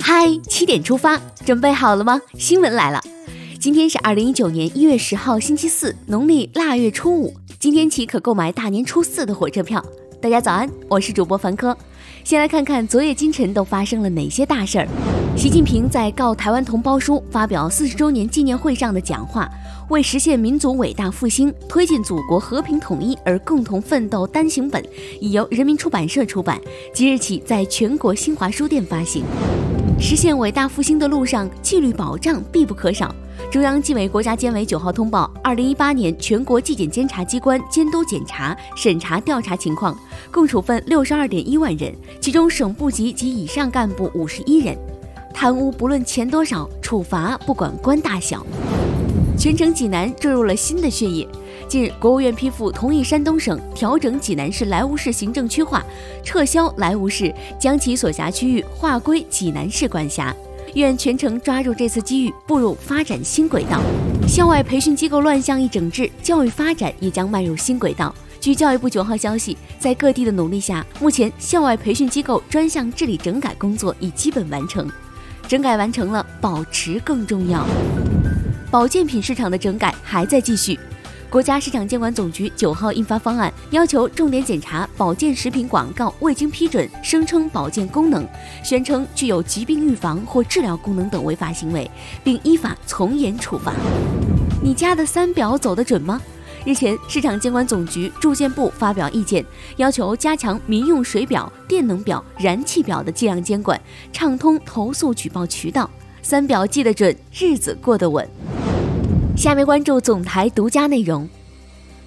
[0.00, 2.20] 嗨，七点出发，准备好了吗？
[2.38, 3.00] 新闻来了，
[3.60, 7.34] 今天是二零一九年一月十号，星期四，农历腊月初五。
[7.58, 9.84] 今天起可购买大年初四的火车票。
[10.20, 11.76] 大家早安，我是主播凡科。
[12.24, 14.88] 先来看看昨夜今晨都发生了哪些大事儿。
[15.36, 19.48] 习近平在告台湾同胞书发表四十周年纪念会上的讲话，
[19.90, 24.84] 为实现民族伟大复兴、推进祖国和平统一而共同奋斗单行本
[25.20, 26.60] 已由人民出版社出版，
[26.92, 29.22] 即日起在全国新华书店发行。
[30.00, 33.14] 实现伟大复兴的路上，纪律保障必不可少。
[33.50, 39.98] 中央纪委国家监委九号通报，二零一八年全国纪检监察机关监督检查、审查调查情况，
[40.30, 44.76] 共处分六十二点一万人，其中省部级及以上干部五十一人。
[45.32, 48.44] 贪污不论钱多少，处罚不管官大小。
[49.38, 51.26] 全城济南注入了新的血液。
[51.66, 55.82] 近日，国务院批复同意山东省调整济南市莱芜市行政区划，
[56.22, 60.36] 撤销莱芜市，将其所辖区域划归济南市管辖。
[60.78, 63.80] 愿全城抓住这次机遇，步入发展新轨道。
[64.28, 68.14] 校外培训机构乱象一整治，教育发展也将迈入新轨道。
[68.38, 74.88] 据教育部九号消息，在各地的努力下，目前校外培训机构专项治理整改工作已基本完成。
[75.48, 77.66] 整改完成了，保持更重要。
[78.70, 80.78] 保健品市场的整改还在继续。
[81.30, 88.26] 国家市场监管总局九号印发方案，要求重点检查保健食品广告未经批准声称保健功能、
[88.64, 91.90] 宣称具有疾病预防或治疗功能等违法行为，
[92.24, 93.74] 并依法从严处罚。
[94.62, 96.18] 你家的三表走得准吗？
[96.64, 99.44] 日前，市场监管总局住建部发表意见，
[99.76, 103.78] 要求加强民用水表、电能表、燃气表的计量监管，
[104.14, 105.88] 畅通投诉举报渠道，
[106.22, 108.26] 三表记得准，日子过得稳。
[109.38, 111.26] 下面关注总台独家内容。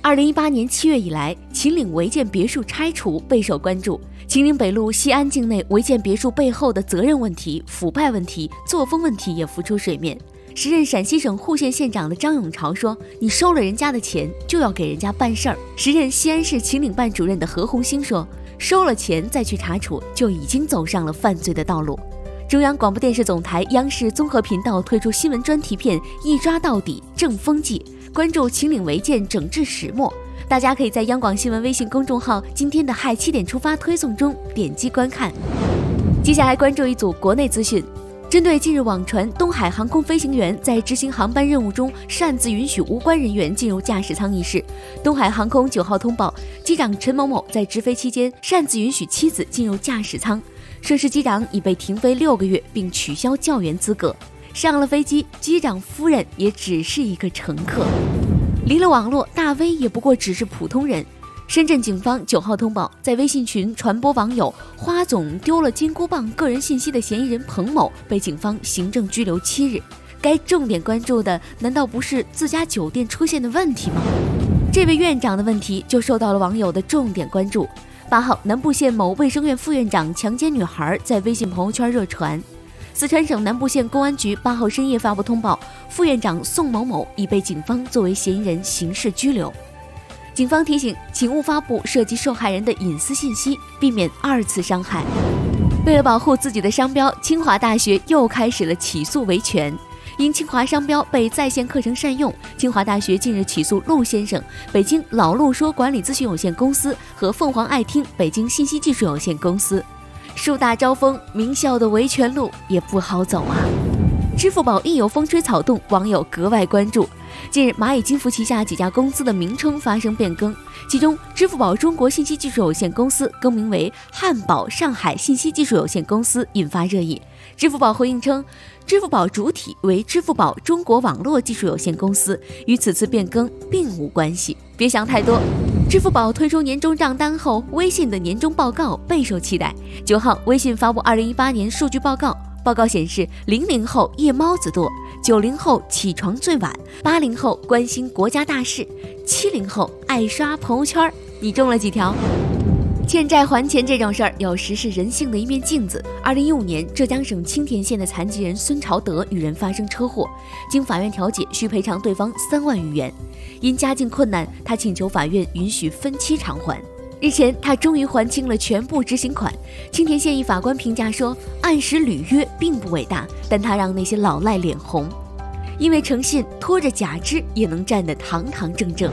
[0.01, 3.97] 二零一八年七月以来，秦岭违建别墅拆除备受关注。
[4.27, 10.19] 秦岭北路西安境内违建别墅背后的责任问题、腐败问题、作风问题也浮出水面。
[10.53, 18.27] 时任陕西省户县县长的张永朝说：“你收了人家的钱，就要给人家办事儿。”时任西安市秦岭办主任的何红星说
[18.59, 21.97] ：“收了钱再去查处，就已经走上了犯罪的道路。”
[22.51, 27.81] 中央广播电视总台央视综合频道推出新闻专题片《一抓到底正风纪》，
[28.13, 30.13] 关注秦岭违建整治始末。
[30.49, 35.31] 大家可以在央广新闻微信公众号今天的“嗨七点出发”推送中点击观看。
[36.21, 37.81] 接下来关注一组国内资讯，
[38.29, 44.61] 针对近日网传东海航空飞行员在执行航班任务中擅自允许无关人员进入驾驶舱一事，
[45.01, 46.33] 东海航空九号通报，
[46.65, 50.41] 机长陈某某在执飞期间擅自允许妻子进入驾驶舱。
[50.81, 54.13] 涉事机长已被停飞六个月，并取消教员资格。
[54.53, 57.85] 上了飞机，机长夫人也只是一个乘客。
[58.65, 61.05] 离了网络，大 V 也不过只是普通人。
[61.47, 69.81] 深圳警方九号通报，在微信群传播网友花总丢了金箍棒个人信息的嫌疑人彭某被警方行政拘留七日。
[70.21, 74.01] 该重点关注的，难道不是自家酒店出现的问题吗？
[74.71, 77.67] 这位院长的问题就受到了网友的重点关注。
[78.11, 82.43] 八号，南部县某卫生院副院长强奸女孩，在微信朋友圈热传。
[82.93, 85.57] 四川省南部县公安局八号深夜发布通报，
[85.87, 89.49] 副院长宋某某已被警方作为嫌疑人刑事拘留。
[90.33, 95.05] 警方提醒，请勿发布涉及受害人的隐私信息，避免二次伤害。
[95.85, 99.73] 为了保护自己的商标，清华大学又开始了起诉维权。
[100.17, 104.41] 因清华商标被在线课程善用，清华大学近日起诉陆先生、
[104.71, 109.83] 北京老陆说管理咨询有限公司和凤凰爱听北京信息技术有限公司。
[110.35, 113.55] 树大招风，名校的维权路也不好走啊！
[114.37, 117.07] 支付宝一有风吹草动，网友格外关注。
[117.49, 120.55] 近日，蚂蚁金服旗下几家公司的名称发生变更，
[120.89, 127.21] 其中支付宝中国信息技术有限公司更名为汉堡上海信息技术有限公司，引发热议。
[127.61, 128.43] 支付宝回应称，
[128.87, 134.57] 支付宝主体为支付宝中国网络技术有限公司，与此次变更并无关系。
[134.75, 135.39] 别想太多。
[135.87, 139.75] 支付宝推出年终账单后，微信的年终报告备受期待。
[140.03, 142.35] 九号，微信发布二零一八年数据报告。
[142.65, 144.91] 报告显示，零零后夜猫子多，
[145.23, 148.87] 九零后起床最晚，八零后关心国家大事，
[149.23, 151.13] 七零后爱刷朋友圈。
[151.39, 152.11] 你中了几条？
[153.07, 156.01] 欠债还钱这种事儿，有时是人性的一面镜子。
[156.23, 160.29] 二零一五年，浙江省青田县的残疾人孙朝德与人发生车祸，
[160.71, 163.11] 经法院调解，需赔偿对方三万余元。
[163.59, 166.81] 因家境困难，他请求法院允许分期偿还。
[167.19, 169.53] 日前，他终于还清了全部执行款。
[169.91, 175.07] 青田县一法官评价说：“按时履约并不伟大，但他让那些老赖脸红，
[175.77, 179.11] 因为诚信，拖着假肢也能站得堂堂正正。”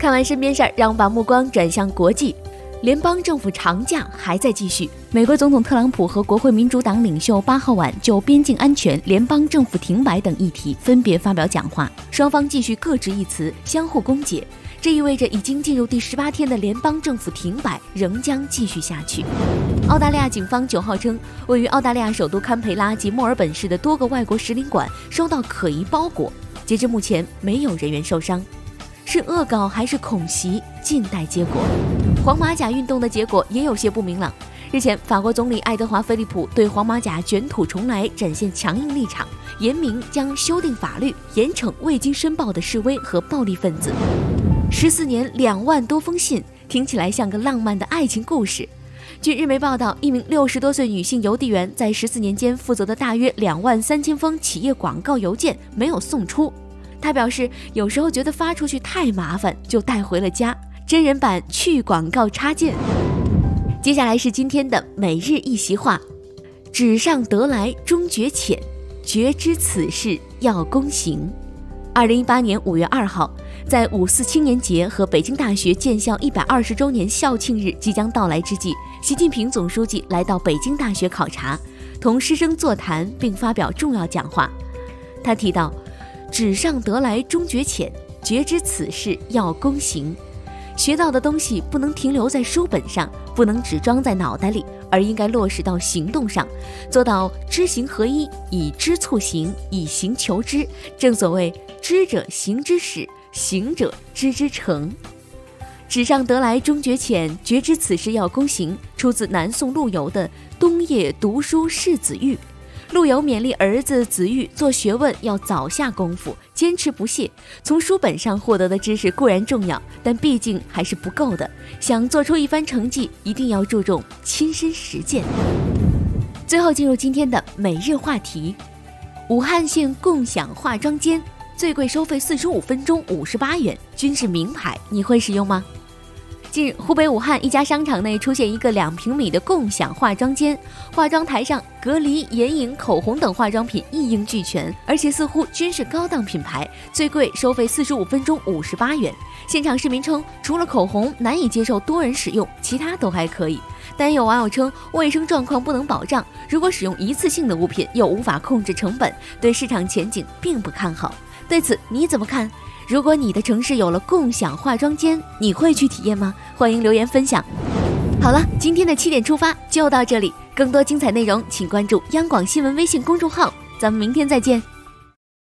[0.00, 2.34] 看完身边事儿，让我们把目光转向国际。
[2.80, 4.88] 联邦政府长假还在继续。
[5.10, 14.42] 美国总统特朗普和国会民主党领袖八号晚就边境安全、联邦政府停摆等议题分别发表讲话，双方继续各执一词，相互攻讦。
[14.80, 19.22] 这意味着已经进入第十八天的联邦政府停摆仍将继续下去。
[19.90, 26.32] 澳大利亚警方九号称，位于澳大利亚首都堪培拉及墨尔本市的多个外国使领馆收到可疑包裹，
[26.64, 28.42] 截至目前没有人员受伤。
[29.12, 31.60] 是恶搞还是恐袭，静待结果。
[32.24, 34.32] 黄马甲运动的结果也有些不明朗。
[34.70, 39.26] 日前，法国总理爱德华·菲利普对黄马甲卷土重来展现强硬立场，
[39.58, 43.90] 严明将修订法律，严惩未经申报的示威和暴力分子。
[44.70, 48.68] 十四年两万多封信，听起来像个浪漫的爱情故事。
[49.20, 56.52] 据日媒报道，一名六十多岁女性邮递员在十四年间负责的大约两万三千封企业广告邮件没有送出。
[57.00, 60.56] 他表示，有时候觉得发出去太麻烦，就带回了家。
[60.86, 62.74] 真人版去广告插件。
[63.80, 66.00] 接下来是今天的每日一席话：
[66.72, 68.60] 纸上得来终觉浅，
[69.04, 71.30] 绝知此事要躬行。
[71.94, 73.30] 二零一八年五月二号，
[73.68, 81.58] 在五四青年节和北京大学建校一百二十周年校庆日即将到来之际，习近平总书记来到北京大学考察，
[82.00, 84.50] 同师生座谈并发表重要讲话。
[85.22, 85.72] 他提到。
[86.30, 87.92] 纸上得来终觉浅，
[88.22, 90.14] 绝知此事要躬行。
[90.76, 96.46] 学到的东西不能停留在书本上，不能只装在脑袋里，而应该落实到行动上，
[96.90, 100.66] 做到知行合一，以知促行，以行求知。
[100.96, 104.90] 正所谓知者行之始，行者知之成。
[105.88, 110.26] 纸上得来终觉浅，绝知此事要躬行，出自南宋陆游的
[110.58, 112.34] 《冬夜读书示子玉》。
[112.92, 117.30] 陆游勉励儿子子玉做学问要早下功夫，坚持不懈。
[117.62, 121.48] 从书本上获得的知识固然重要，但毕竟还是不够的。
[121.78, 125.22] 想做出一番成绩，一定要注重亲身实践。
[126.48, 128.56] 最后进入今天的每日话题：
[129.28, 131.22] 武汉县共享化妆间
[131.56, 135.64] 最贵收费四十五分钟五十八元，均是名牌，你会使用吗？
[136.50, 140.58] 近日，湖北武汉一家商场内出现一个两平米的共享化妆间，
[140.92, 149.14] 化妆台上隔离、眼影、口红等化妆品一应俱全，而且似乎均是高档品牌，最贵收费四十五分钟五十八元。
[149.46, 153.60] 现场市民称，除了口红难以接受多人使用，其他都还可以。
[153.96, 161.14] 但有网友称，卫生状况不能保障，如果使用一次性的物品又无法控制成本，对市场前景并不看好。
[161.48, 162.50] 对此你怎么看？
[162.90, 166.34] 如果你的城市有了共享化妆间，你会去体验吗？
[166.56, 167.42] 欢迎留言分享。
[168.20, 174.60] 好了，今天的七点出发就到这里，更多精彩内容请关注央广新闻微信公众号，咱们明天再见。